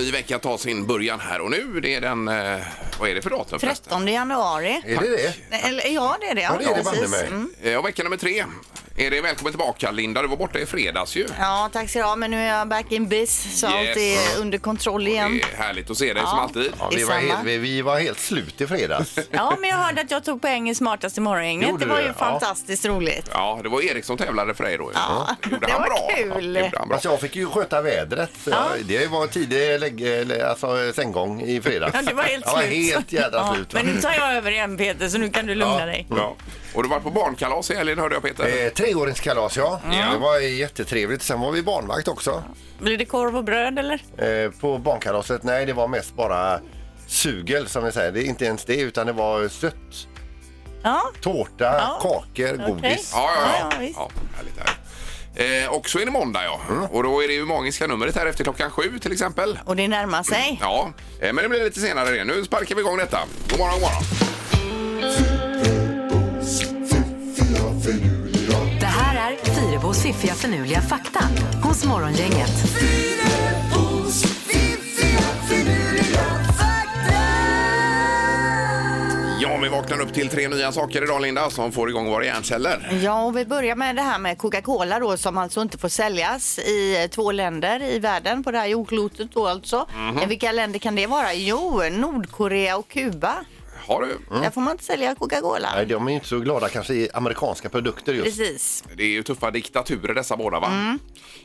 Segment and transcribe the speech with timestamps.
[0.00, 1.80] ny vecka ta sin början här och nu.
[1.82, 2.58] Det är den, eh,
[3.00, 3.84] vad är det för datum förresten?
[3.90, 4.82] 13 januari.
[4.86, 5.34] Är det det?
[5.50, 6.40] Nej, Eller, ja, det är det.
[6.40, 7.10] Ja, det är det banne precis.
[7.10, 7.26] mig.
[7.26, 7.50] Mm.
[7.62, 8.44] Eh, Och vecka nummer tre.
[9.00, 10.22] Är det välkommen tillbaka Linda?
[10.22, 11.26] Du var borta i fredags ju.
[11.38, 12.16] Ja, tack ska du ha.
[12.16, 13.74] Men nu är jag back in biz så Yes.
[13.88, 15.40] allt är under kontroll igen.
[15.50, 16.42] Det är härligt att se dig som Ja.
[16.42, 16.72] alltid.
[16.78, 17.34] Ja, vi, var Detsamma.
[17.36, 19.18] helt, vi, vi var helt slut i fredags.
[19.30, 21.68] Ja, men jag hörde att jag tog poäng i smartaste morgongänget.
[21.70, 22.06] Gjorde Det var ju?
[22.06, 22.12] Ja.
[22.12, 23.30] fantastiskt roligt.
[23.32, 24.90] Ja, det var Erik som tävlade för dig då.
[24.94, 26.08] Ja, Gjorde det han var bra?
[26.16, 26.54] kul.
[26.56, 26.94] Ja, gjorde han bra.
[26.96, 28.30] Alltså, jag fick ju sköta vädret.
[28.44, 31.94] Så jag, det var tidig lägg, eller, alltså, sänggång i fredags.
[31.94, 32.92] Ja, du var helt jag var slut.
[32.92, 33.72] helt jädra Ja, slut.
[33.72, 35.86] men nu tar jag över igen Peter, så nu kan du lugna Ja.
[35.86, 36.06] dig.
[36.10, 36.36] Ja.
[36.74, 38.64] Och du var på barnkalas i helgen hörde jag Peter.
[38.64, 39.80] Eh, treåringskalas ja.
[39.92, 40.12] Ja.
[40.12, 41.22] Det var jättetrevligt.
[41.22, 42.42] Sen var vi barnvakt också.
[42.78, 44.02] Blir det korv och bröd eller?
[44.44, 46.60] Eh, på barnkalaset, nej det var mest bara
[47.06, 48.12] sugel som vi säger.
[48.12, 49.74] Det är inte ens det utan det var sött,
[50.82, 51.98] Ja, tårta, Ja.
[52.02, 53.12] kakor, godis.
[53.14, 53.58] Ja, ja, ja.
[53.60, 53.96] Ja, ja, visst.
[53.98, 55.66] ja härligt, härligt.
[55.66, 56.60] Eh, och så är det måndag ja.
[56.92, 59.58] Och då är det ju magiska numret här efter klockan sju till exempel.
[59.64, 60.58] och det närmar sig.
[60.62, 62.24] Ja, eh, men det blir lite senare det.
[62.24, 63.18] Nu sparkar vi igång detta.
[63.50, 65.40] God morgon, god morgon.
[69.80, 71.20] Fyrabos fiffiga förnuliga fakta
[71.62, 72.50] hos Morgongänget.
[79.40, 83.00] Ja, vi vaknar upp till tre nya saker idag Linda som får igång våra hjärnceller.
[83.02, 86.58] Ja, och vi börjar med det här med Coca-Cola då som alltså inte får säljas
[86.58, 89.86] i två länder i världen på det här jordklotet då alltså.
[89.94, 90.28] Mhm.
[90.28, 91.34] Vilka länder kan det vara?
[91.34, 93.34] Jo, Nordkorea och Kuba.
[93.86, 94.40] Har du?
[94.40, 95.68] Där får man inte sälja Coca-Cola.
[95.74, 98.24] Nej, de är inte så glada kanske i amerikanska produkter just.
[98.38, 98.84] Precis.
[98.96, 100.98] Det är ju tuffa diktaturer dessa båda va?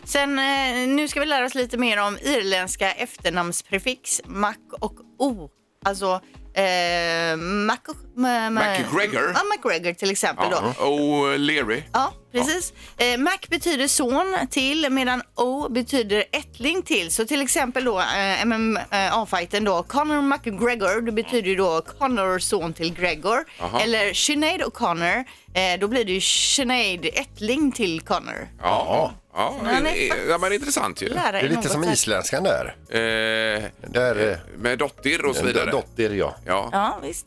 [0.03, 5.49] Sen eh, nu ska vi lära oss lite mer om irländska efternamnsprefix Mac och O.
[5.85, 6.21] Alltså
[6.55, 7.77] eh, Mac,
[8.15, 9.31] ma, ma, MacGregor?
[9.35, 10.85] Ja, MacGregor till exempel då.
[10.85, 11.83] Och Leary.
[11.93, 12.73] Ja, precis.
[12.97, 17.11] Eh, Mac betyder son till medan O betyder ättling till.
[17.11, 22.73] Så till exempel då eh, MMA-fighten då, Conor McGregor, det betyder ju då Conor son
[22.73, 23.45] till Gregor.
[23.61, 23.79] Aha.
[23.79, 28.47] Eller Sinead O'Connor, eh, då blir det ju Sinead ättling till Conor.
[28.61, 31.09] Ja, ja, är, faktiskt- ja men intressant ju.
[31.09, 32.75] Lära Det är lite som isländskan där.
[32.89, 35.71] Eh, där eh, med dottir och så vidare.
[35.71, 36.35] Dotter, ja.
[36.45, 36.69] Ja.
[36.71, 37.25] Ja, visst.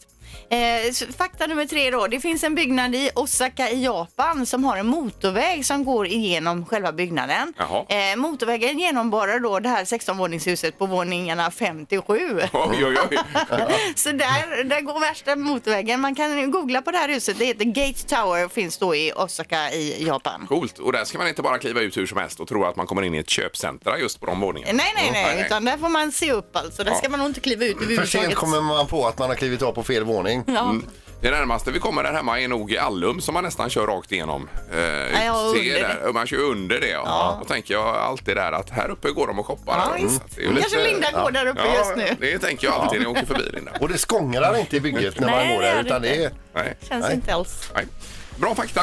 [0.50, 2.06] Eh, fakta nummer tre då.
[2.06, 6.66] Det finns en byggnad i Osaka i Japan som har en motorväg som går igenom
[6.66, 7.54] själva byggnaden.
[7.59, 7.84] Jaha.
[7.88, 12.41] Eh, motorvägen genomborrar då det här 16-våningshuset på våningarna 57.
[12.53, 13.19] Oj, oj, oj.
[13.97, 16.00] Så där, där går värsta motorvägen.
[16.00, 17.38] Man kan googla på det här huset.
[17.38, 20.47] Det heter Gate Tower och finns då i Osaka i Japan.
[20.48, 20.78] Coolt.
[20.78, 22.87] Och där ska man inte bara kliva ut hur som helst och tro att man
[22.87, 24.72] kommer in i ett köpcentra just på de våningarna.
[24.72, 26.84] Nej, nej, nej, utan där får man se upp alltså.
[26.84, 26.97] Där Ja.
[26.98, 28.34] ska man nog inte kliva ut För sent överhuvudtaget.
[28.38, 30.28] kommer man på att man har klivit av på fel våning.
[30.47, 30.75] Ja.
[31.21, 34.49] Det närmaste vi kommer där hemma är nog Allum som man nästan kör rakt igenom.
[34.72, 36.09] Eh, ja, ser under där.
[36.09, 36.89] Och Man kör under det.
[36.89, 37.37] Ja.
[37.41, 39.75] Då tänker jag alltid där att här uppe går de och shoppar.
[39.77, 40.11] Ja, Mm.
[40.37, 42.16] Det är ju Kanske Linda går där uppe just nu.
[42.21, 43.72] Det tänker jag alltid när jag åker förbi Linda.
[43.81, 46.31] Och det skångrar inte i bygget när Nej, man går där utan det är...
[46.55, 46.77] Nej.
[46.89, 47.15] Känns Nej.
[47.15, 47.71] inte alls.
[47.75, 47.87] Nej.
[48.41, 48.81] Bra fakta.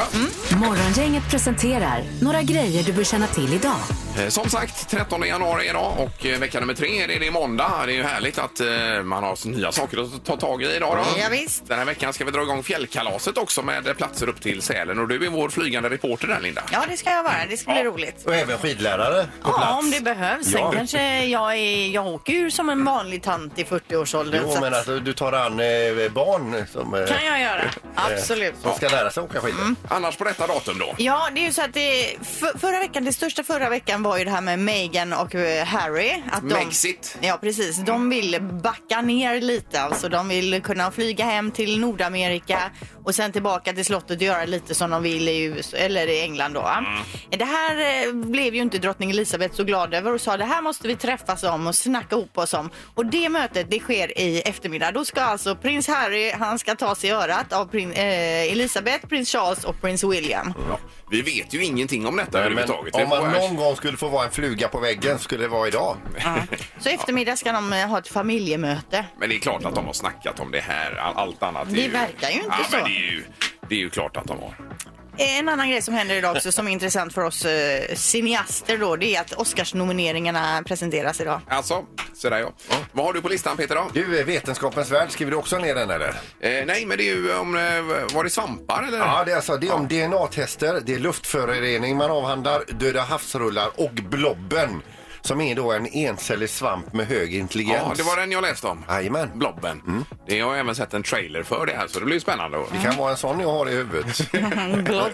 [0.55, 3.75] Morgongänget presenterar några grejer du bör känna till idag.
[4.19, 7.71] Eh, Som sagt, 13 januari idag och eh, vecka nummer tre är det, måndag.
[7.85, 10.97] Det är ju härligt att eh, man har nya saker att ta tag i idag.
[10.97, 11.19] Då.
[11.21, 11.67] Ja, visst.
[11.67, 15.07] Den här veckan ska vi dra igång fjällkalaset också med platser upp till Sälen och
[15.07, 16.61] du är vår flygande reporter där Linda.
[16.71, 17.33] Ja, det ska jag vara.
[17.49, 17.85] Det ska bli Ja.
[17.89, 18.25] roligt.
[18.25, 19.79] Och även skidlärare på Ja, plats.
[19.79, 20.45] om det behövs.
[20.51, 20.71] Sen Ja.
[20.71, 24.41] kanske jag, är, jag åker ju som en vanlig tant i 40-årsåldern.
[24.47, 27.61] Jo, så men att- att du tar an eh, barn som, eh, kan jag göra.
[27.95, 28.53] Absolut.
[28.61, 29.75] som ska lära sig åka skidor.
[29.89, 30.95] Annars på detta datum då?
[30.97, 34.17] Ja, det är ju så att det, för, förra veckan, det största förra veckan var
[34.17, 36.21] ju det här med Meghan och eh, Harry.
[36.31, 37.17] Att de, Megxit.
[37.21, 37.77] Ja, precis.
[37.77, 39.81] De vill backa ner lite.
[39.81, 42.59] Alltså, de vill kunna flyga hem till Nordamerika
[43.05, 46.21] och sen tillbaka till slottet och göra lite som de vill i, USA, eller i
[46.21, 46.53] England.
[46.53, 46.61] Då.
[46.61, 46.85] va?
[47.29, 50.61] Det här eh, blev ju inte drottning Elizabeth så glad över och sa det här
[50.61, 52.69] måste vi träffas om och snacka ihop oss om.
[52.95, 54.91] Och det mötet det sker i eftermiddag.
[54.91, 59.07] Då ska alltså prins Harry, han ska ta sig i örat av prin, eh, Elizabeth,
[59.07, 60.53] prins Charles och prins William.
[60.69, 60.79] Ja.
[61.11, 62.95] Vi vet ju ingenting om detta överhuvudtaget.
[62.95, 65.97] om man någon gång skulle få vara en fluga på väggen skulle det vara idag.
[66.79, 69.05] Så eftermiddag ska de eh, ha ett familjemöte.
[69.19, 70.95] Men det är klart att de har snackat om det här.
[70.95, 71.89] All- Allt annat är Det ju...
[71.89, 72.87] verkar ju inte ja, så.
[72.95, 73.23] Är ju,
[73.69, 74.55] det är ju klart att de har.
[75.17, 78.95] En annan grej som händer idag också som är intressant för oss eh, cineaster då,
[78.95, 81.41] det är att Oscarsnomineringarna presenteras idag.
[81.47, 82.53] Alltså, så där ja.
[82.91, 83.89] Vad har du på listan Peter då?
[83.93, 86.07] Du, eh, Vetenskapens värld, skriver du också ner den eller?
[86.39, 87.55] Eh, nej, men det är ju om...
[87.55, 87.61] Eh,
[88.15, 88.97] var det svampar eller?
[88.97, 93.69] Ja, det är, alltså, det är om DNA-tester, det är luftförorening man avhandlar, döda havsrullar
[93.75, 94.81] och blobben.
[95.25, 97.83] Som är då en encellig svamp med hög intelligens.
[97.87, 98.83] Ja, det var den jag läste om.
[98.89, 99.31] Jajamän.
[99.35, 100.05] Blobben.
[100.27, 102.57] Det har jag även sett en trailer för det här så det blir spännande.
[102.71, 104.33] Det kan vara en sån jag har i huvudet.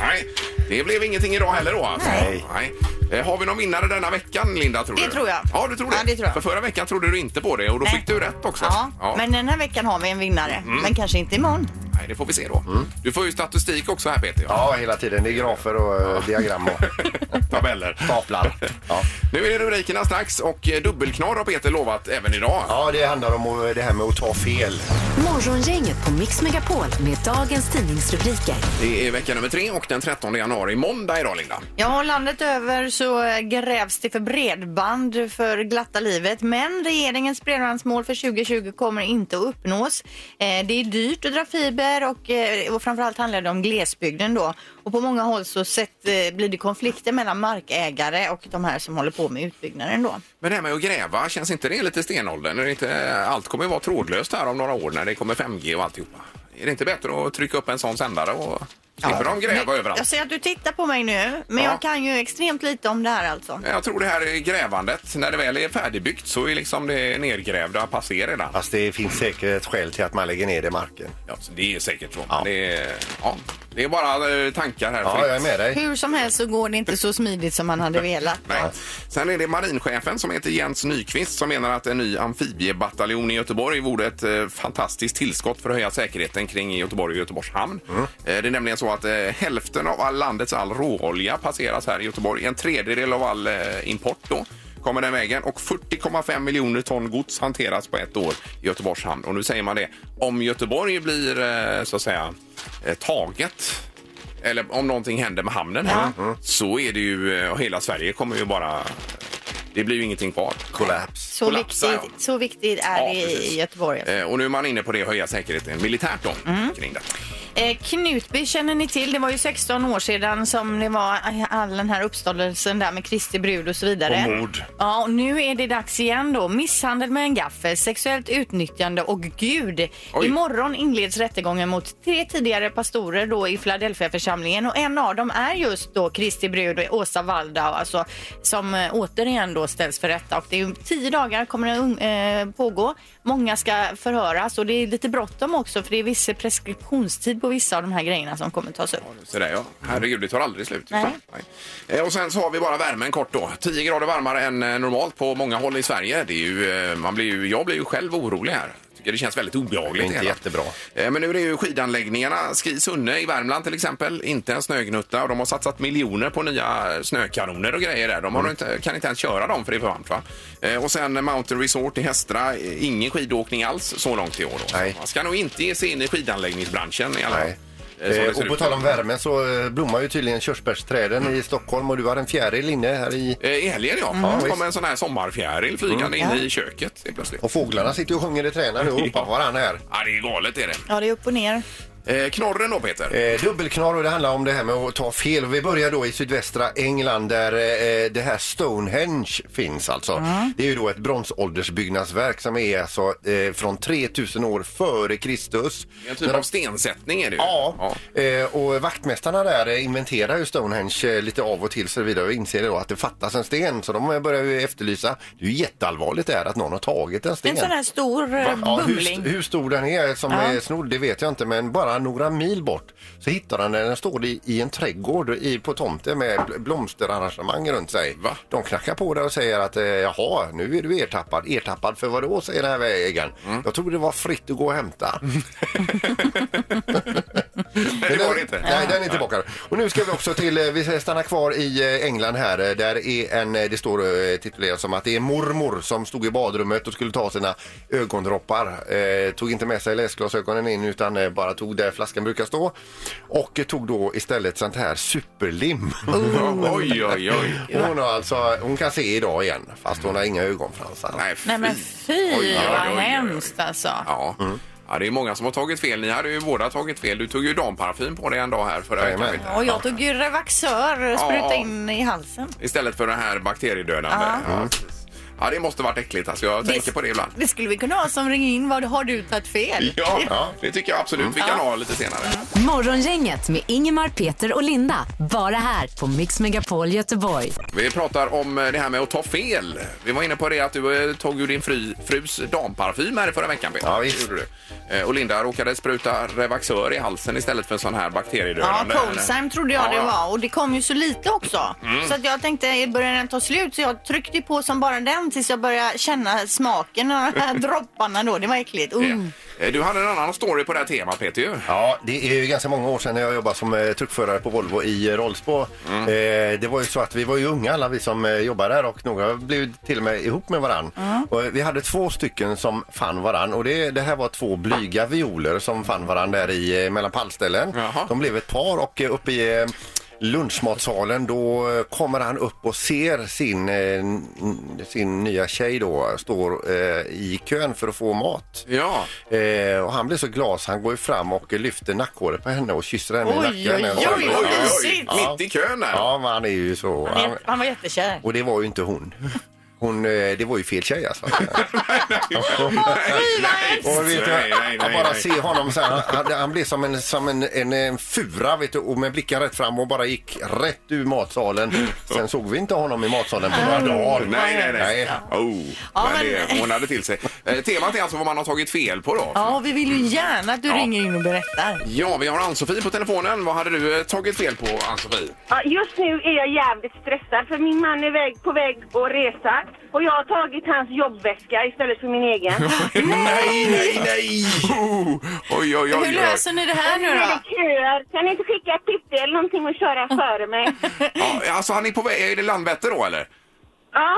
[0.00, 0.26] Nej,
[0.68, 2.08] det blev ingenting idag heller då alltså.
[2.08, 2.44] Nej.
[2.54, 2.72] Nej.
[3.12, 4.84] Eh, Har vi någon vinnare denna veckan, Linda?
[4.84, 5.10] Tror Det du?
[5.10, 5.38] tror jag.
[5.52, 5.96] Ja, du tror det?
[5.96, 6.34] Ja, det tror jag.
[6.34, 7.94] För förra veckan trodde du inte på det och då Nej.
[7.94, 8.64] fick du rätt också.
[9.00, 10.62] Ja, men den här veckan har vi en vinnare.
[10.82, 11.68] Men kanske inte imorgon.
[11.98, 12.64] Nej, det får vi se då.
[13.02, 14.44] Du får ju statistik också här Peter.
[14.48, 15.24] Ja, hela tiden.
[15.24, 16.80] Det är grafer och eh, diagram och
[17.50, 17.96] Tabeller.
[18.04, 18.56] staplar.
[18.88, 19.00] Ja.
[19.32, 22.62] Nu är det rubrikerna strax och eh, dubbelknorr har Peter lovat även idag.
[22.68, 24.80] ja, det handlar om eh, det här med att ta fel.
[25.24, 28.54] Morgongänget på Mix Megapol med dagens tidningsrubriker.
[28.80, 31.60] Det är vecka nummer tre och den 13 januari, måndag idag Linda.
[31.76, 36.42] Ja, landet över så grävs det för bredband för glatta livet.
[36.42, 40.04] Men regeringens bredbandsmål för 2020 kommer inte att uppnås.
[40.38, 44.34] Eh, det är dyrt att dra fiber och, eh, och framförallt handlar det om glesbygden
[44.34, 44.54] då.
[44.84, 48.78] Och på många håll så sett, eh, blir det konflikter mellan markägare och de här
[48.78, 50.20] som håller på med utbyggnaden då.
[50.38, 52.58] Men det här med att gräva, känns inte det lite stenåldern?
[52.58, 55.34] Är det inte, allt kommer ju vara trådlöst här om några år när det kommer
[55.34, 56.18] 5G och alltihopa.
[56.58, 58.62] Är det inte bättre att trycka upp en sån sändare och
[59.00, 59.98] slipper de gräva överallt?
[59.98, 61.70] Jag ser att du tittar på mig nu, men Ja.
[61.70, 63.60] jag kan ju extremt lite om det här alltså.
[63.70, 67.18] Jag tror det här är grävandet, när det väl är färdigbyggt så är liksom det
[67.20, 68.52] nergrävda passé redan.
[68.52, 71.06] Fast det finns säkert ett skäl till att man lägger ner det i marken.
[71.28, 72.20] Ja, så det är säkert så.
[72.28, 72.40] Ja.
[72.44, 72.86] Det, är,
[73.22, 73.36] ja,
[73.74, 75.02] det är bara eh, tankar här.
[75.02, 75.26] Ja, fritt.
[75.26, 75.74] jag är med dig.
[75.74, 78.38] Hur som helst så går det inte så smidigt som man hade velat.
[78.48, 78.62] Nej.
[79.08, 83.34] Sen är det marinchefen som heter Jens Nyqvist som menar att en ny amfibiebataljon i
[83.34, 87.80] Göteborg vore ett eh, fantastiskt tillskott för att höja säkerheten kring Göteborg och Göteborgs hamn.
[87.88, 88.02] Mm.
[88.02, 92.00] Eh, det är nämligen så att eh, hälften av all landets all råolja passeras här
[92.00, 92.44] i Göteborg.
[92.44, 94.44] En tredjedel av all eh, import då
[94.82, 99.24] kommer den vägen och 40,5 miljoner ton gods hanteras på ett år i Göteborgs hamn.
[99.24, 99.88] Och nu säger man det,
[100.20, 102.34] om Göteborg blir eh, så att säga
[102.86, 103.80] eh, taget
[104.42, 108.36] eller om någonting händer med hamnen här så är det ju, eh, hela Sverige kommer
[108.36, 108.82] ju bara,
[109.74, 110.54] det blir ju ingenting kvar.
[110.72, 111.36] Kollaps.
[111.36, 112.18] Så Kollapsa, viktigt, ja.
[112.18, 113.52] så viktigt är Ja, det precis.
[113.52, 114.00] i Göteborg.
[114.00, 114.14] Alltså.
[114.14, 116.30] Eh, Och nu är man inne på det att höja säkerheten militärt då
[116.76, 117.00] kring det.
[117.56, 119.12] Eh, Knutby känner ni till.
[119.12, 121.18] Det var ju 16 år sedan som det var
[121.50, 124.24] all den här uppståndelsen där med Kristi brud och så vidare.
[124.26, 124.64] Och mord.
[124.78, 126.48] Ja, och nu är det dags igen då.
[126.48, 129.88] Misshandel med en gaffel, sexuellt utnyttjande och Gud.
[130.14, 130.26] Oj.
[130.26, 135.54] Imorgon inleds rättegången mot tre tidigare pastorer då i Philadelphia-församlingen och en av dem är
[135.54, 138.04] just då Kristi brud och Åsa Waldau alltså,
[138.42, 140.38] som eh, återigen då ställs för rätta.
[140.38, 142.06] Och det är tio dagar kommer det
[142.40, 142.94] eh, pågå.
[143.26, 147.48] Många ska förhöras och det är lite bråttom också för det är viss preskriptionstid på
[147.48, 149.02] vissa av de här grejerna som kommer tas upp.
[149.24, 149.64] Så där, ja.
[149.88, 150.86] Herregud, det tar aldrig slut.
[150.90, 151.06] Nej.
[151.32, 151.42] Nej.
[151.98, 153.50] Eh, Och sen så har vi bara värmen kort då.
[153.60, 156.24] 10 grader varmare än eh, normalt på många håll i Sverige.
[156.24, 158.72] Det är ju, eh, man blir ju, jag blir ju själv orolig här.
[159.06, 160.04] Tycker det känns väldigt obehagligt.
[160.04, 160.28] Inte hela.
[160.28, 160.62] jättebra.
[160.94, 164.62] Eh, Men nu är det ju skidanläggningarna, Ski Sunne i Värmland till exempel, inte en
[164.62, 168.20] snögnutta och de har satsat miljoner på nya snökanoner och grejer där.
[168.20, 170.22] De har inte, kan inte ens köra dem för det är för varmt va?
[170.60, 174.64] Eh, Och sen Mountain Resort i Hästra, ingen skidåkning alls så långt i år då.
[174.78, 174.94] Nej.
[174.98, 177.52] Man ska nog inte ge sig in i skidanläggningsbranschen i alla fall.
[178.00, 181.96] Eh, och på tal om värmen så eh, blommar ju tydligen körsbärsträden i Stockholm och
[181.96, 183.36] du har en fjäril inne här i...
[183.40, 184.10] Eh, I helgen ja.
[184.22, 184.48] Ja, Det visst.
[184.48, 186.30] kommer en sån här sommarfjäril flygande Mm.
[186.32, 186.44] in Ja.
[186.44, 187.42] i köket helt plötsligt.
[187.42, 189.78] Och fåglarna sitter och sjunger i träna nu och ropar på varandra här.
[189.90, 190.74] Ja, det är galet är det.
[190.88, 191.62] Ja, det är upp och ner.
[192.06, 193.32] Eh, knorren då Peter?
[193.34, 195.46] Eh, dubbelknorr och det handlar om det här med att ta fel.
[195.46, 200.22] Vi börjar då i sydvästra England där eh, det här Stonehenge finns alltså.
[200.56, 205.86] Det är ju då ett bronsåldersbyggnadsverk som är alltså eh, från 3000 år före Kristus.
[206.08, 207.42] En typ av stensättning är det ju.
[207.42, 212.02] Ja, Eh, och vaktmästarna där eh, inventerar ju Stonehenge eh, lite av och till så
[212.02, 213.82] vidare och inser då att det fattas en sten.
[213.82, 215.16] Så de eh, börjar ju efterlysa.
[215.38, 217.50] Det är ju jätteallvarligt där att någon har tagit en sten.
[217.50, 219.22] En sån här stor eh, Ja, bumling.
[219.22, 220.38] hur, hur stor den är som Ja.
[220.38, 223.86] är snodd det vet jag inte men bara några mil bort så hittar han den.
[223.86, 228.16] Den står i, i en trädgård i, på tomten med bl- blomsterarrangemang runt sig.
[228.18, 228.36] Va?
[228.48, 231.44] De knackar på där och säger att eh, jaha nu är du ertappad.
[231.48, 233.32] Ertappad för vad då säger den här ägaren.
[233.46, 233.62] Mm.
[233.64, 235.20] Jag trodde det var fritt att gå och hämta.
[238.08, 238.60] det var det inte.
[238.62, 239.42] Nej, den är tillbaka.
[239.68, 242.58] Och nu ska vi också till, eh, vi ska stanna kvar i eh, England här.
[242.70, 246.30] eh, Där är en, det står titulerat som att det är mormor som stod i
[246.30, 247.54] badrummet och skulle ta sina
[247.90, 248.66] ögondroppar.
[248.94, 252.72] Eh, tog inte med sig läsglasögonen in utan bara tog där flaskan brukar stå.
[253.28, 255.90] Och tog då istället sånt här superlim.
[256.72, 257.80] Oj, oj, oj.
[257.86, 261.14] Hon, har alltså, hon kan se idag igen fast hon har inga ögonfransar.
[261.18, 263.88] Nej, Nej men fy Oj, oj, oj, vad hemskt alltså.
[264.06, 264.36] Ja.
[264.88, 266.00] Ja, det är många som har tagit fel.
[266.00, 267.18] Ni hade ju båda tagit fel.
[267.18, 269.20] Du tog ju damparfym på dig en dag här förra veckan.
[269.32, 269.56] Peter.
[269.56, 271.54] Och jag tog ju Revaxör och sprutade Ja.
[271.54, 272.48] in i halsen.
[272.60, 274.26] Istället för den här bakteriedödande.
[274.48, 274.66] Ja.
[274.70, 274.95] precis.
[275.40, 276.28] Ja, det måste varit äckligt.
[276.28, 277.32] Alltså, jag tänker på det ibland.
[277.36, 278.68] Det skulle vi kunna ha som ring in.
[278.68, 279.92] Vad har du tagit fel?
[280.28, 282.20] Ja, det tycker jag absolut vi kan ha lite senare.
[282.54, 285.06] Morgongänget med Ingemar, Peter och Linda.
[285.30, 287.52] Bara här på Mix Megapol Göteborg.
[287.76, 289.78] Vi pratar om eh, det här med att ta fel.
[290.04, 293.28] Vi var inne på det att du eh, tog ju din fru, frus damparfym här
[293.28, 293.72] i förra veckan.
[293.72, 293.86] Peter.
[293.88, 294.16] Ja, visst.
[294.18, 294.46] Det gjorde
[294.90, 294.96] du.
[294.96, 298.94] Eh, Och Linda råkade spruta Revaxör i halsen istället för en sån här Ja, bakteriedödande.
[298.94, 300.04] Colsime trodde jag Ja, det ja.
[300.04, 301.76] var och det kom ju så lite också.
[302.08, 303.74] Så att jag tänkte, börjar den ta slut?
[303.74, 307.54] Så jag tryckte på som bara den tills jag började känna smaken av de här
[307.58, 308.38] dropparna då.
[308.38, 308.94] Det var äckligt.
[308.96, 309.08] Uh.
[309.08, 309.16] Ja.
[309.66, 311.54] Eh, Du hade en annan story på det här temat Peter ju.
[311.68, 314.50] Ja, det är ju ganska många år sedan när jag jobbade som eh, truckförare på
[314.50, 315.66] Volvo i eh, Rollsbo.
[315.88, 316.00] Mm.
[316.02, 318.74] Eh, det var ju så att vi var ju unga alla vi som eh, jobbade
[318.74, 320.90] där och några blev till och med ihop med varann.
[321.30, 324.56] Och, eh, vi hade två stycken som fann varann och det, det här var två
[324.56, 327.72] blyga violer som fann varann där i eh, mellan pallställen.
[327.76, 328.06] Jaha.
[328.08, 329.66] De blev ett par och eh, uppe i eh,
[330.20, 336.70] lunchmatsalen då eh, kommer han upp och ser sin, eh, sin nya tjej då står
[336.70, 338.64] eh, i kön för att få mat.
[338.68, 339.04] Ja.
[339.36, 342.48] Eh, och han blir så glad så han går ju fram och lyfter nackhåret på
[342.50, 343.84] henne och kysser henne i Oj, nacken.
[343.96, 345.12] oj, Så- oj, vad mysigt.
[345.38, 345.92] Mitt i kön där.
[345.92, 347.06] Ja, men han är ju så.
[347.06, 348.20] Han, Han, är- han var jättekär.
[348.22, 349.14] och det var ju inte hon.
[349.78, 351.26] Hon, eh, det var ju fel tjej alltså.
[353.84, 355.20] Och vet du, Nej, nej, att nej, bara nej.
[355.22, 358.72] se honom så här, han, han blev som en, som en, en, en fura vet
[358.72, 361.72] du, och med blicken rätt fram och bara gick rätt ur matsalen.
[362.04, 364.26] Sen såg vi inte honom i matsalen på några dagar.
[364.26, 365.10] Nej, nej, nej.
[365.30, 365.64] Oh,
[365.94, 367.18] Ja, men men- det, hon hade till sig.
[367.44, 369.32] Eh, temat är alltså vad man har tagit fel på då.
[369.34, 371.82] Ja, vi vill ju gärna att du ringer in och berättar.
[371.86, 373.44] Ja, vi har Ann-Sofie på telefonen.
[373.44, 375.28] Vad hade du eh, tagit fel på, Ann-Sofie?
[375.48, 379.10] Ja, just nu är jag jävligt stressad för min man är väg, på väg att
[379.12, 382.52] resa och jag har tagit hans jobbväska istället för min egen.
[382.94, 384.44] nej, nej, nej!
[384.80, 385.08] Oh,
[385.58, 386.06] oj, oj, oj.
[386.06, 387.26] Hur löser ni det här nu Nu är då?
[387.26, 388.04] det köer.
[388.12, 390.66] Kan ni inte skicka ett tips eller någonting och köra före mig?
[391.14, 392.32] Ja, alltså han är på väg.
[392.32, 393.28] Är det Landvetter då, eller?
[393.92, 394.16] Ja,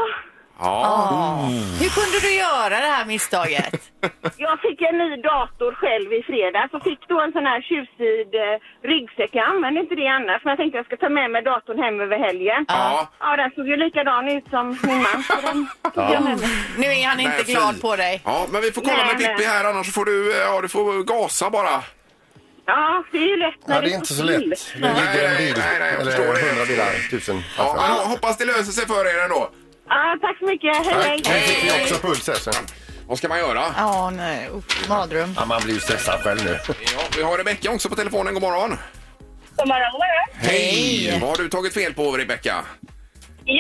[0.59, 1.49] Ja.
[1.81, 3.81] Hur kunde du göra det här misstaget?
[4.47, 8.27] jag fick en ny dator själv i fredags och fick då en sån här tjusig
[8.45, 8.57] eh,
[8.91, 9.31] ryggsäck.
[9.33, 12.01] Jag använder inte det annars men jag tänkte jag ska ta med mig datorn hem
[12.01, 12.65] över helgen.
[12.69, 13.09] Ja.
[13.21, 15.23] Ja, den såg ju likadan ut som min man.
[15.29, 15.59] Så den
[15.95, 16.49] tog jag med mig.
[16.83, 18.15] Nu är han inte Nej, glad på dig.
[18.25, 20.69] Ja, men vi får kolla Nej, med Pippi här annars får du, eh, ja, du
[20.69, 21.77] får gasa bara.
[22.67, 24.39] Ja, det är ju lätt när Ja, det är inte så lätt.
[24.41, 26.49] Det ligger en bil, nej, nej, jag eller förstår det.
[26.49, 27.43] hundra bilar, tusen.
[27.59, 29.51] Ja, men hoppas det löser sig för er ändå.
[29.89, 30.77] Ja, tack så mycket.
[30.87, 31.41] Hej, Nu hej.
[31.41, 32.65] fick vi också puls här sen.
[33.09, 33.63] Vad ska man göra?
[33.77, 34.49] Ja, nej.
[34.55, 35.35] Usch, mardröm.
[35.37, 36.59] Ja, man blir ju stressad själv nu.
[36.69, 38.35] Ja, vi har Rebecka också på telefonen.
[38.35, 38.71] God morgon.
[39.57, 40.27] God morgon, god morgon.
[40.51, 41.19] Hej!
[41.21, 42.55] Vad har du tagit fel på, Rebecka?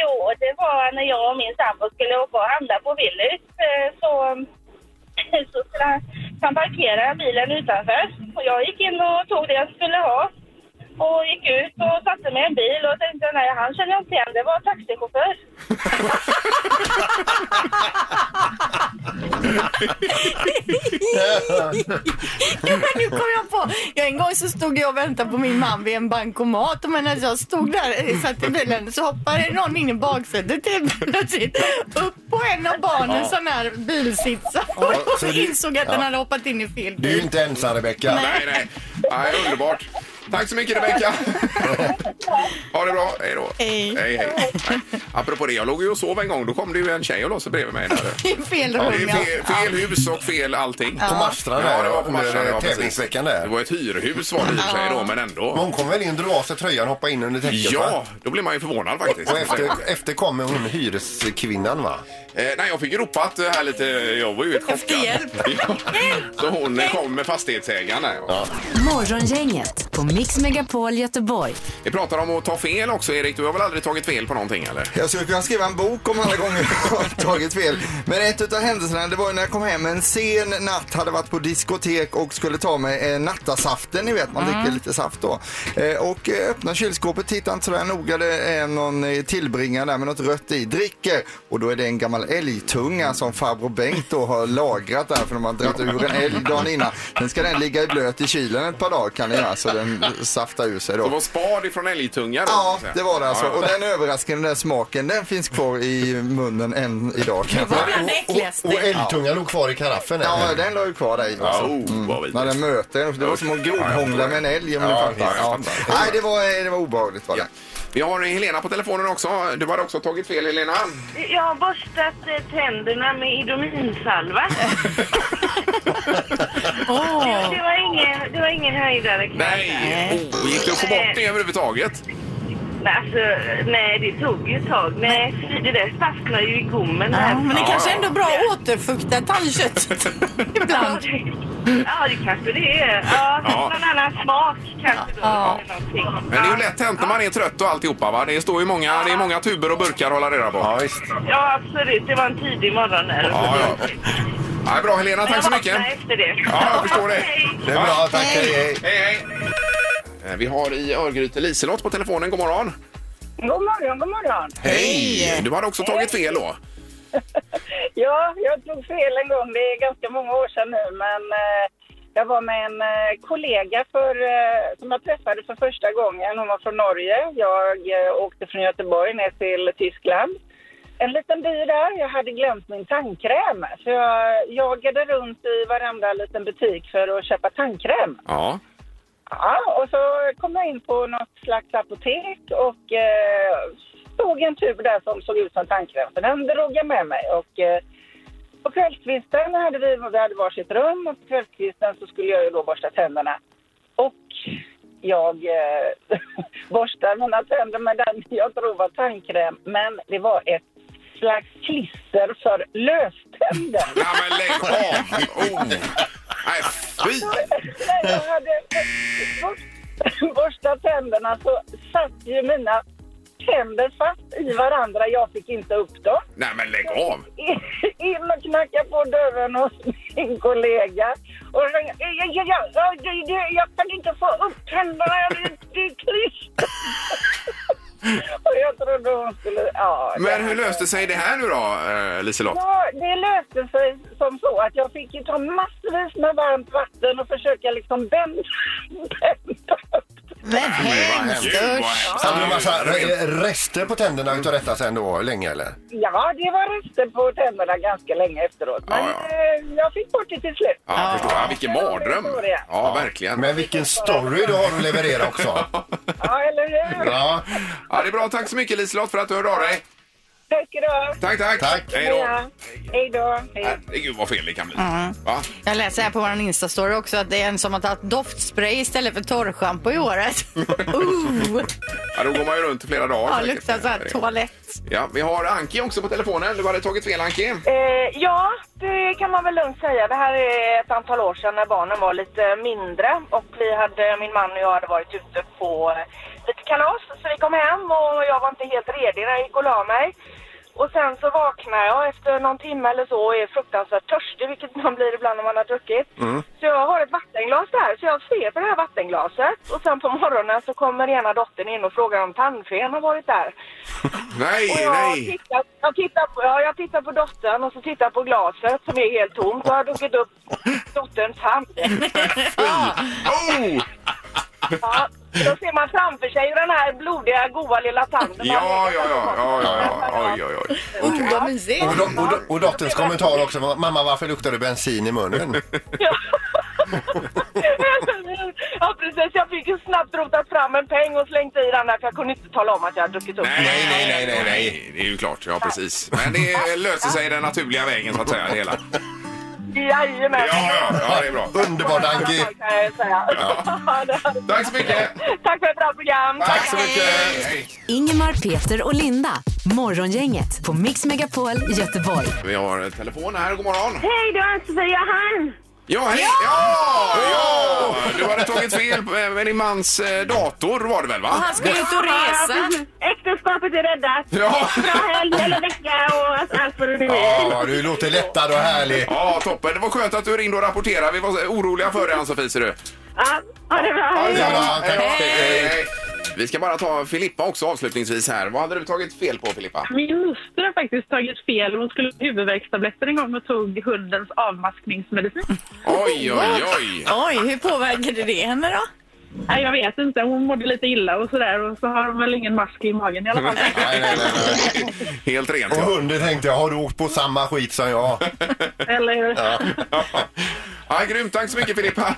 [0.00, 0.12] Jo,
[0.42, 3.42] det var när jag och min sambo skulle åka och handla på Willys.
[3.66, 4.10] eh, Så,
[5.52, 6.00] så skulle han,
[6.42, 8.04] han parkera bilen utanför.
[8.36, 10.18] Och jag gick in och tog det jag skulle ha.
[11.04, 14.00] Och gick ut och satte mig i en bil och tänkte nej, han känner jag
[14.02, 14.32] inte igen.
[14.38, 15.32] Det var taxichaufför.
[22.62, 23.70] Ja, men nu kom jag på.
[23.94, 26.90] Ja, en gång så stod jag och väntade på min man vid en bankomat och
[26.90, 31.00] medan jag stod där eh, satt i bilen så hoppade någon in i baksätet helt
[31.00, 31.56] plötsligt
[31.94, 36.16] upp på en av barnens sån här bilsitsar och så du- insåg att den hade
[36.16, 37.24] hoppat in i fel Du är ju bil.
[37.24, 38.14] inte ensam Rebecka.
[38.14, 38.66] Nej, nej.
[39.10, 39.88] nej underbart.
[40.30, 41.12] Tack så mycket, Rebecka.
[42.72, 43.12] ha det bra.
[43.20, 43.50] Hej då.
[43.58, 43.96] Hej.
[43.96, 44.52] hej, hej.
[44.70, 44.80] Nej.
[45.12, 46.46] Apropå det, jag låg ju och sov en gång.
[46.46, 47.88] Då kom det ju en tjej och sig bredvid mig.
[47.88, 47.96] Där.
[48.44, 49.14] Fel Det rum, är ja.
[49.14, 50.98] fel, fel hus och fel allting.
[51.08, 52.70] På Marstrand Ja, där, det var på Marstrand, ja, precis.
[52.76, 53.46] tävlingsveckan Det där.
[53.46, 55.44] var ett hyrhus var det i och för sig då, men ändå.
[55.54, 58.06] Men Hon kom väl in, drog av sig tröjan, hoppa in under täcket Ja, va?
[58.22, 59.32] då blir man ju förvånad faktiskt.
[59.32, 61.94] Och efter, efter kommer hon hyreskvinnan va?
[62.38, 63.84] Eh, nej, jag fick ju ropat här lite.
[64.20, 65.04] Jag var ju helt Efter chockad.
[65.04, 65.32] hjälp.
[66.40, 68.14] Så hon eh, kom med fastighetsägaren där.
[68.28, 68.46] Ja.
[68.94, 71.54] Morgongänget på Mix Megapol Göteborg.
[71.84, 73.36] Vi pratar om att ta fel också, Erik.
[73.36, 74.90] Du har väl aldrig tagit fel på någonting, eller?
[74.94, 77.78] Jag skulle kunna skriva en bok om alla gånger jag har tagit fel.
[78.06, 81.10] Men ett av händelserna det var ju när jag kom hem en sen natt, hade
[81.10, 85.20] varit på diskotek och skulle ta mig eh, nattasaften, ni vet man dricker lite saft
[85.20, 85.40] då.
[85.76, 89.98] Eh, och eh, öppnar kylskåpet, tittar inte sådär noga, det är någon eh, tillbringare där
[89.98, 94.06] med något rött i, dricker och då är det en gammal älgtunga som farbror Bengt
[94.10, 96.90] då har lagrat där för de har dragit ur en älg dagen innan.
[97.18, 99.68] Sen ska den ligga i blöt i kylen ett par dagar kan det göra så
[99.72, 101.08] den saftar ur sig Det då.
[101.08, 102.46] var spad ifrån älgtunga då?
[102.52, 103.46] Ja, så det var det alltså.
[103.46, 107.46] Och den överraskningen, den smaken, den finns kvar i munnen än idag.
[107.46, 107.96] Kan jag Vad säga.
[107.98, 108.68] är det äckligaste?
[108.68, 110.20] Och älgtungan låg kvar i karaffen.
[110.24, 110.64] Ja, eller?
[110.64, 111.36] den låg ju kvar där i.
[111.36, 112.34] Vad vidrigt.
[112.34, 113.18] När den möter en.
[113.18, 115.36] Det var som att grovhångla med en älg om Ja, fattar.
[115.36, 115.58] Ja.
[115.88, 117.42] Nej, det var, det var obehagligt var det.
[117.42, 117.48] Ja.
[117.92, 119.28] Vi har Helena på telefonen också.
[119.56, 120.72] Du har också tagit fel Helena.
[121.28, 124.42] Jag har borstat eh, tänderna med Idominsalva.
[126.88, 129.78] Åh, Det var ingen, det var ingen höjdare kan jag säga.
[129.80, 130.30] Nej!
[130.32, 132.02] Oh, gick det att få bort det överhuvudtaget?
[132.82, 133.18] Nej, Alltså,
[133.70, 134.94] nej, det tog ju ett tag.
[134.98, 137.34] Nej, det där fastnar ju i gommen ja, här.
[137.34, 137.96] men det Ja, kanske ja.
[137.96, 140.06] ändå är bra att återfukta tandköttet
[140.62, 140.98] ibland.
[141.86, 143.04] Ja, det kanske det är.
[143.12, 143.70] Ja, Ja.
[143.72, 145.20] någon annan smak kanske då.
[145.22, 145.60] Ja.
[145.64, 146.06] eller någonting.
[146.30, 148.24] Men det är ju lätt hänt när man är trött och alltihopa va?
[148.24, 150.58] Det står ju många, det är många tuber och burkar att hålla reda på.
[150.58, 151.02] Ja, visst.
[151.28, 152.06] Ja, absolut.
[152.06, 153.28] Det var en tidig morgon där.
[153.32, 153.86] Ja, ja.
[154.66, 155.66] Ja, bra Helena, tack så mycket.
[155.66, 156.36] Jag efter det.
[156.52, 157.14] Ja, jag förstår det.
[157.14, 157.50] Hej.
[157.66, 158.22] Det är bra, tack.
[158.24, 158.76] Hej, hej.
[158.82, 159.26] Hej, hej!
[160.32, 162.30] Eh, Vi har i Örgryte Liselott på telefonen.
[162.30, 162.72] God morgon!
[163.36, 164.50] God morgon, god morgon.
[164.62, 165.40] Hej!
[165.44, 166.56] Du hade också tagit fel då?
[167.94, 169.52] Ja, jag tog fel en gång.
[169.52, 171.64] Det är ganska många år sedan nu, men eh,
[172.14, 176.38] jag var med en eh, kollega för, eh, som jag träffade för första gången.
[176.38, 177.32] Hon var från Norge.
[177.34, 177.56] Jag
[178.22, 180.36] åkte från Göteborg ner till Tyskland.
[180.98, 181.98] En liten by där.
[181.98, 183.66] Jag hade glömt min tandkräm.
[183.84, 188.18] Så jag jagade runt i varenda liten butik för att köpa tandkräm.
[188.26, 188.58] Ja.
[189.30, 193.58] Ja, och så kom jag in på något slags apotek och eh,
[194.18, 196.08] stod en tub där som såg ut som tandkräm.
[196.14, 197.22] Så den drog jag med mig.
[197.38, 197.80] Och, eh,
[198.62, 202.50] på kvällskvisten hade vi, vi hade varsitt rum och på kvällskvisten så skulle jag ju
[202.50, 203.38] då borsta tänderna.
[203.96, 204.24] Och
[205.00, 205.88] jag eh,
[206.68, 209.58] borstar mina tänder med den jag tror var tandkräm.
[209.64, 210.62] Men det var ett
[211.18, 213.86] slags klister för löständer.
[213.96, 215.00] Nej men lägg av!
[215.42, 215.68] Oh.
[216.48, 216.60] Nej,
[217.04, 217.14] fy!
[217.86, 218.54] När jag hade
[219.42, 221.60] borst- borstat tänderna så
[221.92, 222.82] satt ju mina
[223.50, 225.08] tänder fast i varandra.
[225.08, 226.22] Jag fick inte upp dem.
[226.42, 227.18] Nej men lägg av!
[228.08, 229.72] In och knacka på dörren hos
[230.16, 231.08] min kollega.
[231.52, 235.14] Och ringa, ja, ja, ja, ja, det- det- jag kan inte få upp tänderna,
[235.74, 236.68] det är klister.
[238.44, 239.70] Och jag trodde hon skulle...
[239.74, 242.54] Ja, Men hur löste sig det här nu då, eh, Liselott?
[242.56, 247.18] Ja, det löste sig som så att jag fick ju ta massvis med varmt vatten
[247.20, 248.42] och försöka liksom bända,
[249.20, 249.76] bända
[250.52, 252.24] Men hemskt usch.
[252.24, 255.68] Hade du massa re- rester på tänderna utav detta sen då, länge eller?
[255.90, 258.82] Ja, det var rester på tänderna ganska länge efteråt.
[258.86, 259.36] Men Ja, ja.
[259.36, 260.76] eh, jag fick bort det till slut.
[260.86, 261.32] Ja, jag förstår.
[261.40, 262.26] Ja, vilken mardröm!
[262.68, 263.40] Ja, verkligen.
[263.40, 265.64] Men vilken story du har att leverera också.
[266.22, 267.10] Ja, eller hur?
[267.10, 267.42] Ja,
[267.90, 268.28] Ja, det är bra.
[268.28, 269.82] Tack så mycket Liselott för att du hörde av dig.
[270.50, 271.14] Tack ha.
[271.20, 271.60] Tack, tack!
[271.60, 271.82] Tack.
[271.92, 272.16] Hej då!
[272.16, 272.50] Ja.
[272.92, 273.40] Hej då.
[273.54, 273.64] Hej.
[273.86, 274.76] Herregud vad fel det kan bli.
[275.24, 275.42] Va?
[275.64, 278.80] Jag läser här på vår Insta-story också att det är en som har tagit doftspray
[278.80, 280.44] istället för torrschampo i håret.
[280.56, 280.64] uh,
[282.16, 283.40] Ja, då går man ju runt i flera dagar.
[283.40, 284.52] ja, luktar så här toalett.
[284.90, 286.56] Ja, vi har Anki också på telefonen.
[286.56, 287.46] Du hade tagit fel Anki.
[287.48, 290.08] Eh, ja, det kan man väl lugnt säga.
[290.08, 294.16] Det här är ett antal år sedan när barnen var lite mindre och vi hade,
[294.20, 295.92] min man och jag hade varit ute på
[296.46, 297.02] lite kalas.
[297.08, 299.84] Så vi kom hem och jag var inte helt redig när jag gick och la
[299.84, 300.14] mig.
[300.80, 304.76] Och sen så vaknar jag efter någon timme eller så och är fruktansvärt törstig, vilket
[304.76, 306.06] man blir ibland när man har druckit.
[306.60, 309.58] Så jag har ett vattenglas där, så jag ser på det här vattenglaset.
[309.72, 313.26] Och sen på morgonen så kommer ena dottern in och frågar om tandfen har varit
[313.26, 313.48] där.
[314.04, 315.26] Och Nej, jag, nej.
[315.32, 318.80] tittar, jag, tittar på, ja, jag tittar på dottern och så tittar jag på glaset
[318.84, 319.64] som är helt tomt.
[319.64, 320.32] Och jag har druckit upp
[320.94, 321.66] dotterns hand.
[322.56, 323.82] Oh!
[324.80, 328.46] Ja, då ser man framför sig den här blodiga, goa lilla tanden.
[328.46, 329.80] Ja, ja, ja, ja, ja,
[330.12, 330.34] ja.
[330.34, 330.78] Oj, oj, oj.
[331.02, 331.86] Oh, vad mysigt.
[331.86, 333.60] och, do, och, do, och dotterns kommentar också.
[333.60, 335.62] Mamma, varför luktar det bensin i munnen?
[335.98, 336.10] Ja.
[338.80, 339.30] ja, precis.
[339.34, 342.14] Jag fick ju snabbt rotat fram en peng och slängt i den där för jag
[342.14, 343.44] kunde inte tala om att jag hade druckit upp.
[343.44, 344.90] Nej, nej, nej, nej, nej.
[344.94, 345.46] Det är ju klart.
[345.46, 346.10] Ja, precis.
[346.12, 348.46] Men det löser sig den naturliga vägen så att säga.
[348.50, 348.76] Det hela.
[349.74, 350.40] Jajamän.
[350.52, 351.48] Ja, ja, ja, det är bra.
[351.52, 352.38] Underbart Anki!
[352.38, 352.46] Kan
[352.84, 353.28] jag säga.
[353.86, 355.10] Ja, det- Tack så mycket.
[355.42, 356.40] Tack för ett bra program.
[356.40, 357.04] Tack så mycket!
[357.44, 357.68] Hej.
[357.88, 359.30] Ingemar, Peter och Linda.
[359.74, 362.26] Morgongänget på Mix Megapol Göteborg.
[362.44, 363.54] Vi har telefon här.
[363.54, 363.92] God morgon.
[364.02, 365.52] Hej då, Sofia Han.
[365.86, 366.20] Ja, hej!
[366.20, 366.28] Ja!
[367.32, 367.47] ja!
[368.18, 371.28] Du hade tagit fel med din mans eh, dator var det väl, va?
[371.42, 372.54] Han ska ut och resa.
[373.00, 374.26] Äktenskapet är räddat.
[374.30, 374.68] Ja.
[374.82, 377.50] Bra helg eller vecka och allt vad det nu är.
[377.50, 379.04] Ja, du låter lättad och härlig.
[379.08, 379.70] Ja, toppen.
[379.74, 381.12] Det var skönt att du ringde och rapporterade.
[381.12, 382.74] Vi var oroliga för dig, Ann-Sofie, ser du.
[383.16, 383.24] Ja,
[383.70, 384.12] ha det bra.
[384.14, 384.60] Ja, Hej bra.
[384.80, 384.98] Tack.
[384.98, 386.07] Hej, hej, hej.
[386.38, 388.50] Vi ska bara ta Filippa också avslutningsvis här.
[388.50, 389.88] Vad hade du tagit fel på Filippa?
[389.90, 391.74] Min moster har faktiskt tagit fel.
[391.74, 395.56] Hon skulle ha huvudvärkstabletter en gång och tog hundens avmaskningsmedicin.
[395.86, 397.04] Oj, oj, oj.
[397.26, 398.97] Oj, hur påverkade det henne då?
[399.48, 400.20] Nej, jag vet inte.
[400.20, 403.26] Hon mådde lite illa och sådär och så har hon väl ingen mask i magen
[403.26, 403.54] i alla fall.
[403.54, 405.34] Nej, nej, nej, nej.
[405.34, 405.84] Helt rent Och ja.
[405.84, 408.18] hunden tänkte jag, har du åkt på samma skit som jag?
[408.78, 409.36] Eller hur?
[410.88, 411.00] ja.
[411.08, 412.14] Grymt, tack så mycket Filippa.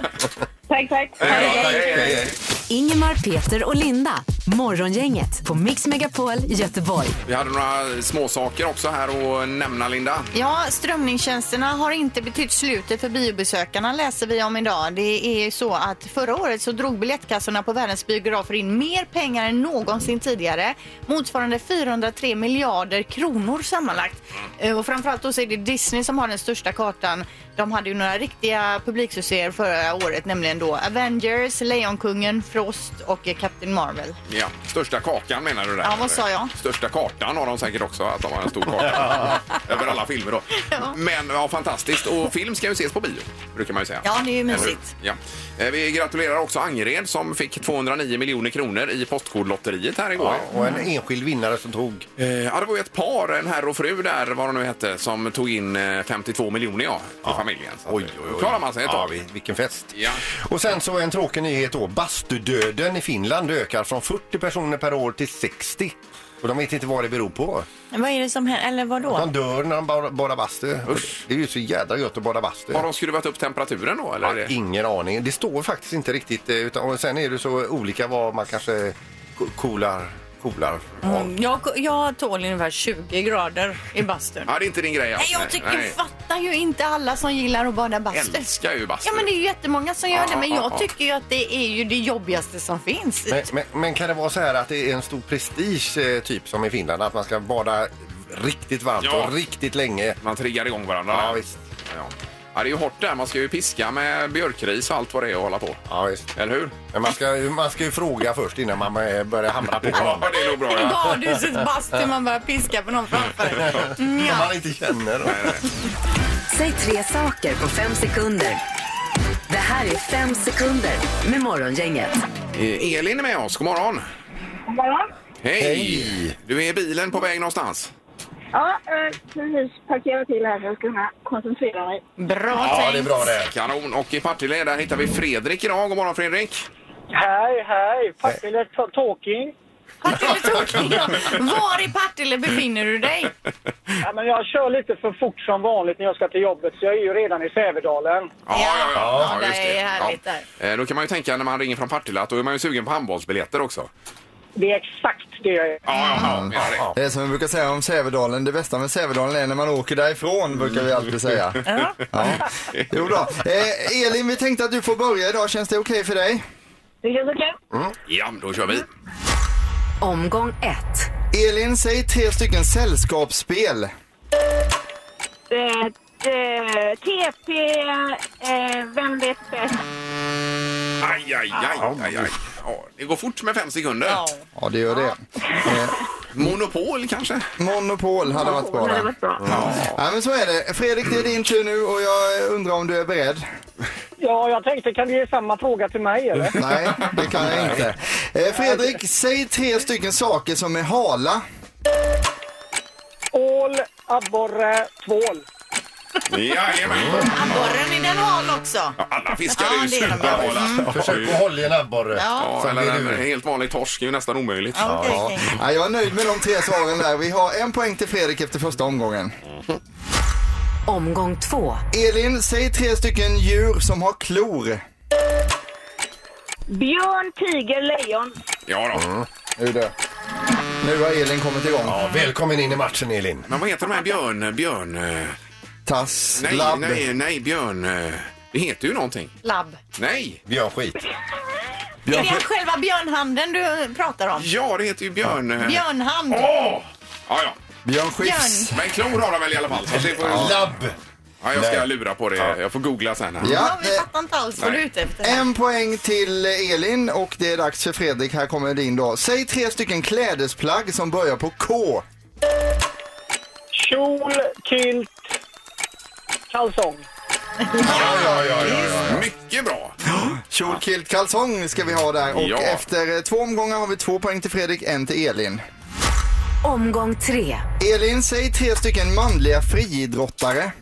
[0.69, 1.11] Tack, tack.
[1.19, 2.29] Hej, hej, hej.
[2.69, 4.11] Ingemar, Peter och Linda.
[4.57, 7.09] Morgongänget på Mix Megapol Göteborg.
[7.27, 9.09] Vi hade några små saker också här
[9.43, 10.23] att nämna Linda.
[10.35, 14.93] Ja, strömningstjänsterna har inte betytt slutet för biobesökarna läser vi om idag.
[14.95, 19.05] Det är ju så att förra året så drog biljettkassorna på världens biografer in mer
[19.13, 20.75] pengar än någonsin tidigare.
[21.07, 24.23] Motsvarande 403 miljarder kronor sammanlagt.
[24.59, 27.25] Eh, Och framförallt då så är det Disney som har den största kartan.
[27.61, 33.35] De hade ju några riktiga publiksuccéer förra året, nämligen då Avengers, Lejonkungen, Frost och eh,
[33.37, 34.15] Captain Marvel.
[34.31, 35.83] Ja, största kakan menar du där?
[35.83, 36.49] Ja, vad sa jag?
[36.57, 40.33] Största kartan har de säkert också, att de har en stor karta över alla filmer
[40.33, 40.41] då.
[40.97, 42.07] Men ja, fantastiskt.
[42.07, 43.13] Och film ska ju ses på bio,
[43.57, 44.01] brukar man ju säga.
[44.05, 44.97] Ja, det är ju mysigt.
[45.03, 45.13] Ja.
[45.59, 50.35] Eh, Vi gratulerar också Angered som fick 209 miljoner kronor i Postkodlotteriet här igår.
[50.53, 52.07] Ja, och en enskild vinnare som tog...
[52.17, 54.65] Eh, Ja, det var ju ett par, en herr och fru där, vad de nu
[54.65, 57.73] hette, som tog in eh, 52 miljoner ja, till familjen.
[57.83, 58.39] Så att, Oj, oj, då oj.
[58.41, 59.09] klarar man sig ett ja, tag.
[59.11, 59.87] vi- Vilken fest.
[59.95, 60.11] Ja.
[60.51, 61.87] Och sen så en tråkig nyhet då.
[61.87, 65.93] Bastudöden i Finland ökar från 40 personer per år till 60.
[66.43, 67.63] Och de vet inte vad det beror på.
[67.91, 68.69] Vad är det som händer?
[68.69, 69.19] Eller vad då?
[69.19, 70.79] De dör när de badar- badar bastu.
[70.89, 71.25] Usch.
[71.29, 72.73] Det är ju så jädra gött att bada bastu.
[72.73, 74.15] Har de skruvat upp temperaturen då?
[74.15, 74.29] Eller?
[74.29, 75.25] är det- ingen aning.
[75.25, 76.49] Det står faktiskt inte riktigt.
[76.49, 78.93] eh, Utan, och sen är det så olika vad man kanske
[79.39, 80.09] ko- coolar,
[80.43, 80.81] coolar av.
[81.21, 84.45] Mm, jag, jag tål ungefär 20 grader i bastun.
[84.47, 85.33] Ja, det är inte din grej Nej, alltså.
[85.33, 88.37] jag tycker, fattar ju inte alla som gillar att bada bastu.
[88.39, 89.09] älskar ju bastu.
[89.09, 90.79] Ja, men det är ju jättemånga som gör det, men ja, jag ja.
[90.79, 93.27] tycker ju att det är ju det jobbigaste som finns.
[93.31, 96.23] Men, men, men kan det vara så här att det är en stor prestige eh,
[96.23, 97.03] typ som i Finland?
[97.03, 97.87] Att man ska bada
[98.45, 99.27] riktigt varmt Ja.
[99.27, 100.15] och riktigt länge?
[100.23, 101.15] Man triggar igång varandra.
[101.23, 101.59] Ja, visst.
[101.97, 102.03] Ja.
[102.55, 103.15] Ja, det är ju hårt där.
[103.15, 105.77] Man ska ju piska med björkris och allt vad det är och hålla på.
[105.91, 106.39] Ja, visst.
[106.39, 106.71] Eller hur?
[106.93, 109.89] Men man ska, ju- man ska ju fråga först innan man eh, börjar hamra på
[109.93, 110.21] Ja, någon.
[110.33, 110.73] det är nog bra.
[110.81, 110.91] Ja.
[111.05, 113.97] Badhusets bastu, man börjar piska på någon framför en.
[113.97, 115.21] Som man inte känner.
[116.57, 118.57] Säg tre saker på fem sekunder.
[119.49, 120.93] Det här är fem sekunder
[121.31, 122.11] med Morgongänget.
[122.59, 123.57] Eh, Elin är med oss.
[123.57, 124.01] God morgon.
[124.67, 125.11] God morgon.
[125.43, 125.63] Hej.
[125.63, 126.39] Hej.
[126.47, 127.93] Du är i bilen på väg någonstans?
[128.53, 132.03] Ja, eh, precis parkerat till här för att kunna koncentrera mig.
[132.17, 132.93] Bra Ja, tänkt.
[132.93, 133.53] det är bra det.
[133.55, 133.95] Kanon.
[133.95, 135.89] Och i Partille där hittar vi Fredrik idag.
[135.89, 136.55] God morgon Fredrik.
[137.09, 138.13] Hej, hej!
[138.21, 139.55] Partille Talking.
[140.03, 140.81] Partille Tokyo.
[141.41, 143.27] Var i Partille befinner du dig?
[144.05, 146.85] Ja, men jag kör lite för fort som vanligt när jag ska till jobbet, så
[146.87, 148.31] jag är ju redan i Sävedalen.
[148.47, 149.39] Ja, ja, ja.
[149.43, 150.27] Ja, det är härligt
[150.61, 152.53] Eh, Då kan man ju tänka när man ringer från Partille att då är man
[152.53, 153.89] ju sugen på handbollsbiljetter också.
[154.55, 155.71] Det är exakt det jag är.
[155.71, 156.41] Ja, ja, ja.
[156.43, 157.01] menar det.
[157.01, 158.45] Det är som vi brukar säga om Sävedalen.
[158.45, 161.53] Det bästa med Sävedalen är när man åker därifrån, brukar vi alltid säga.
[162.11, 162.25] Ja.
[162.93, 163.29] Jo då.
[163.51, 165.51] Eh, Elin, vi tänkte att du får börja idag.
[165.51, 166.45] Känns det okej för dig?
[167.03, 167.55] Det känns okej.
[168.07, 168.83] Ja, då kör vi.
[170.01, 171.11] Omgång ett.
[171.49, 173.85] Elin, säg tre stycken sällskapsspel.
[173.85, 173.91] Eh,
[176.31, 177.53] eh, TP,
[178.41, 179.75] eh, Vem vet bäst?
[181.03, 182.31] Aj, aj, aj, aj, aj.
[182.65, 184.07] Ja, det går fort med fem sekunder.
[184.09, 184.27] Ja.
[184.61, 185.03] Ja, det gör det.
[185.03, 185.91] Eh,
[186.33, 187.41] Monopol kanske?
[187.57, 189.15] Monopol hade varit bra där.
[189.21, 189.73] bra.
[189.97, 190.75] Ja, men så är det.
[190.75, 193.37] Fredrik, det är din tur nu och jag undrar om du är beredd?
[194.17, 196.51] Ja, jag tänkte, kan du ge samma fråga till mig eller?
[196.55, 197.95] Nej, det kan jag inte.
[198.35, 201.41] Eh, Fredrik, säg tre stycken saker som är hala.
[203.33, 205.45] Ål, abborre, tvål.
[206.39, 206.99] Jajamän.
[207.43, 208.79] Abborren är den hal också.
[208.99, 210.39] Ja, alla fiskar Ja, är ju det är de, ja.
[210.39, 210.93] superhala.
[210.93, 212.15] Försök att hålla i en abborre.
[212.17, 212.43] Ja.
[212.45, 214.77] Ja, Sen eller blir en du- helt vanlig torsk är ju nästan omöjligt.
[214.91, 215.39] Okej, okej.
[215.61, 217.17] Ja, jag är nöjd med de tre svaren där.
[217.17, 219.33] Vi har en poäng till Fredrik efter första omgången.
[220.87, 221.77] Omgång två.
[222.11, 224.81] Elin, säg tre stycken djur som har klor.
[226.67, 228.33] Björn, tiger, lejon.
[228.67, 229.27] Ja då.
[229.59, 229.91] Nu det.
[230.87, 231.81] Nu har Elin kommit igång.
[231.87, 233.45] Ja, välkommen in i matchen Elin.
[233.47, 234.55] Men vad heter de här björn...
[234.57, 235.23] björn eh,
[235.85, 236.79] Tass, nej, labb.
[236.81, 237.85] nej, nej, björn...
[237.85, 238.13] eh,
[238.53, 239.31] Det heter ju någonting.
[239.43, 239.77] Labb.
[239.99, 240.43] Nej.
[240.47, 240.95] Björnskit.
[240.95, 244.43] Är det själva björnhanden du pratar om?
[244.45, 245.51] Ja, det heter ju björn...
[245.51, 246.35] eh, Björnhand.
[246.35, 246.83] Åh!
[247.29, 247.55] Ja, ja.
[247.85, 248.73] Björn Skifs.
[248.77, 249.87] Men klor har de väl i alla fall?
[249.87, 250.51] Så det får...
[250.51, 250.71] Labb.
[251.45, 251.87] Ja, jag ska Nej.
[251.89, 252.37] lura på det.
[252.59, 253.37] Jag får googla sen.
[253.37, 253.43] Här.
[253.45, 255.25] Ja, Ja, vi eh, fattar inte alls vad du är ute efter.
[255.25, 258.35] en poäng till Elin och det är dags för Fredrik.
[258.35, 259.17] Här kommer din då.
[259.17, 262.03] Säg tre stycken klädesplagg som börjar på K.
[263.73, 264.33] Kjol,
[264.65, 265.11] kilt,
[266.51, 266.97] kalsong.
[267.59, 269.19] ja, ja, ja.
[269.21, 269.95] Mycket bra.
[270.49, 272.35] Kjol, kilt, kalsong ska vi ha där.
[272.37, 272.59] Och Ja.
[272.59, 275.61] efter eh, två omgångar har vi två poäng till Fredrik, en till Elin.
[276.65, 277.57] Omgång tre.
[277.95, 280.73] Elin, säg tre stycken manliga friidrottare.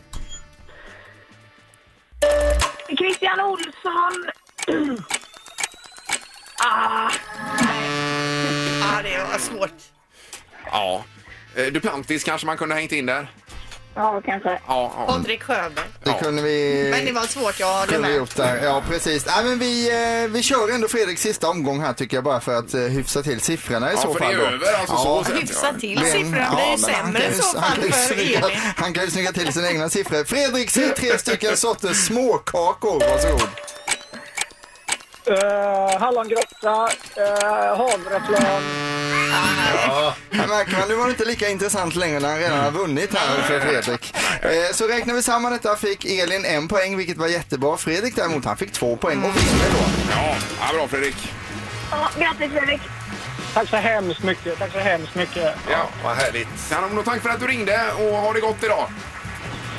[2.97, 4.25] Christian Olsson.
[6.65, 7.11] ah,
[8.81, 9.73] Ja, det var svårt.
[10.65, 11.03] Ja.
[11.55, 13.31] Eh, Duplantis kanske man kunde ha hängt in där.
[14.03, 14.49] Ja, kanske.
[14.67, 15.05] Ja, ja.
[15.13, 15.85] Patrik Sjöberg.
[16.03, 16.17] Det Ja.
[16.19, 16.87] kunde vi...
[16.91, 18.17] Men det var svårt, jag håller kunde vi med.
[18.19, 18.59] gjort där.
[18.63, 19.25] Ja, precis.
[19.25, 19.89] Nej, men vi,
[20.23, 23.23] eh, vi kör ändå Fredriks sista omgång här tycker jag bara för att eh, hyfsa
[23.23, 24.33] till siffrorna i Ja, så för det fall.
[24.33, 24.43] är då.
[24.45, 25.35] över alltså så sett.
[25.41, 27.69] Hyfsa till Men- siffrorna blir ja, ju men han sämre kan i ju- så han
[27.69, 28.57] fall kan ju för snygga- Elin.
[28.75, 30.23] Han kan ju snygga till sina egna siffror.
[30.23, 32.99] Fredrik, säg tre stycken sorters småkakor.
[32.99, 33.49] Varsågod.
[35.29, 38.88] Uh, hallongrotta, uh, havreflarn.
[39.31, 43.15] Här märker man, nu var det inte lika intressant längre när han redan har vunnit
[43.15, 44.13] här för Fredrik.
[44.41, 47.77] Eh, Så räknar vi samman detta fick Elin en poäng, vilket var jättebra.
[47.77, 49.85] Fredrik däremot, han fick två poäng och vinner då.
[50.11, 51.33] Ja, ja, bra Fredrik.
[51.91, 52.81] Ja, grattis Fredrik.
[53.53, 54.59] Tack så hemskt mycket.
[54.59, 55.55] Tack så hemskt mycket.
[55.71, 55.87] Ja.
[56.03, 56.47] Vad härligt.
[56.69, 58.85] Kanon, tack för att du ringde och ha det gott idag.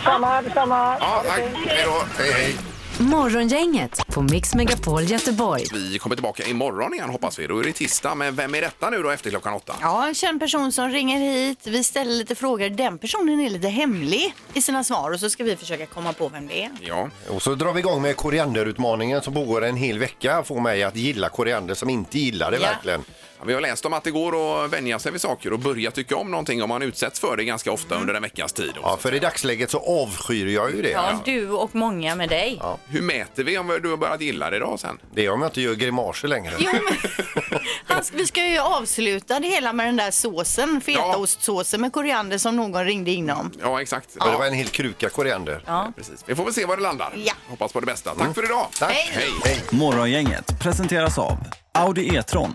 [0.04, 0.96] Samma, detsamma.
[1.00, 1.40] Ja, tack.
[1.66, 2.02] Hej då.
[2.22, 2.56] Hej, hej.
[3.00, 5.64] Morgongänget på Mix Megapol Göteborg.
[5.72, 7.46] Vi kommer tillbaka imorgon igen hoppas vi.
[7.46, 8.14] Då är det tisdag.
[8.14, 9.74] Men vem är detta nu då efter klockan åtta?
[9.80, 11.66] Ja, en känd person som ringer hit.
[11.66, 12.68] Vi ställer lite frågor.
[12.70, 16.28] Den personen är lite hemlig i sina svar och så ska vi försöka komma på
[16.28, 16.70] vem det är.
[16.80, 20.42] Ja, Och så drar vi igång med korianderutmaningen som pågår en hel vecka.
[20.42, 22.62] Får mig att gilla koriander som inte gillar det Ja.
[22.68, 23.04] verkligen.
[23.40, 25.90] Ja, Vi har läst om att det går att vänja sig vid saker och börja
[25.90, 28.72] tycka om någonting om man utsätts för det ganska ofta under en veckas tid.
[28.82, 30.90] Ja, för i dagsläget så avskyr jag ju det.
[30.90, 32.62] Ja, du och många med dig.
[32.88, 34.98] Hur mäter vi om du har börjat gilla det idag sen?
[35.14, 36.52] Det är om jag inte gör grimaser längre.
[36.58, 41.92] Jo, men, han, vi ska ju avsluta det hela med den där såsen, fetaostsåsen med
[41.92, 43.50] koriander som någon ringde in om.
[43.62, 44.16] Ja, exakt.
[44.16, 45.62] Och Det var en hel kruka koriander.
[45.66, 45.92] Ja.
[45.96, 46.24] Precis.
[46.26, 47.12] Vi får väl se var det landar.
[47.16, 47.32] Ja.
[47.48, 48.14] Hoppas på det bästa.
[48.14, 48.66] Tack för idag.
[48.78, 48.92] Tack.
[48.92, 49.30] Hej.
[49.44, 49.60] Hej.
[49.70, 51.36] Morgongänget presenteras av
[51.74, 52.54] Audi E-tron.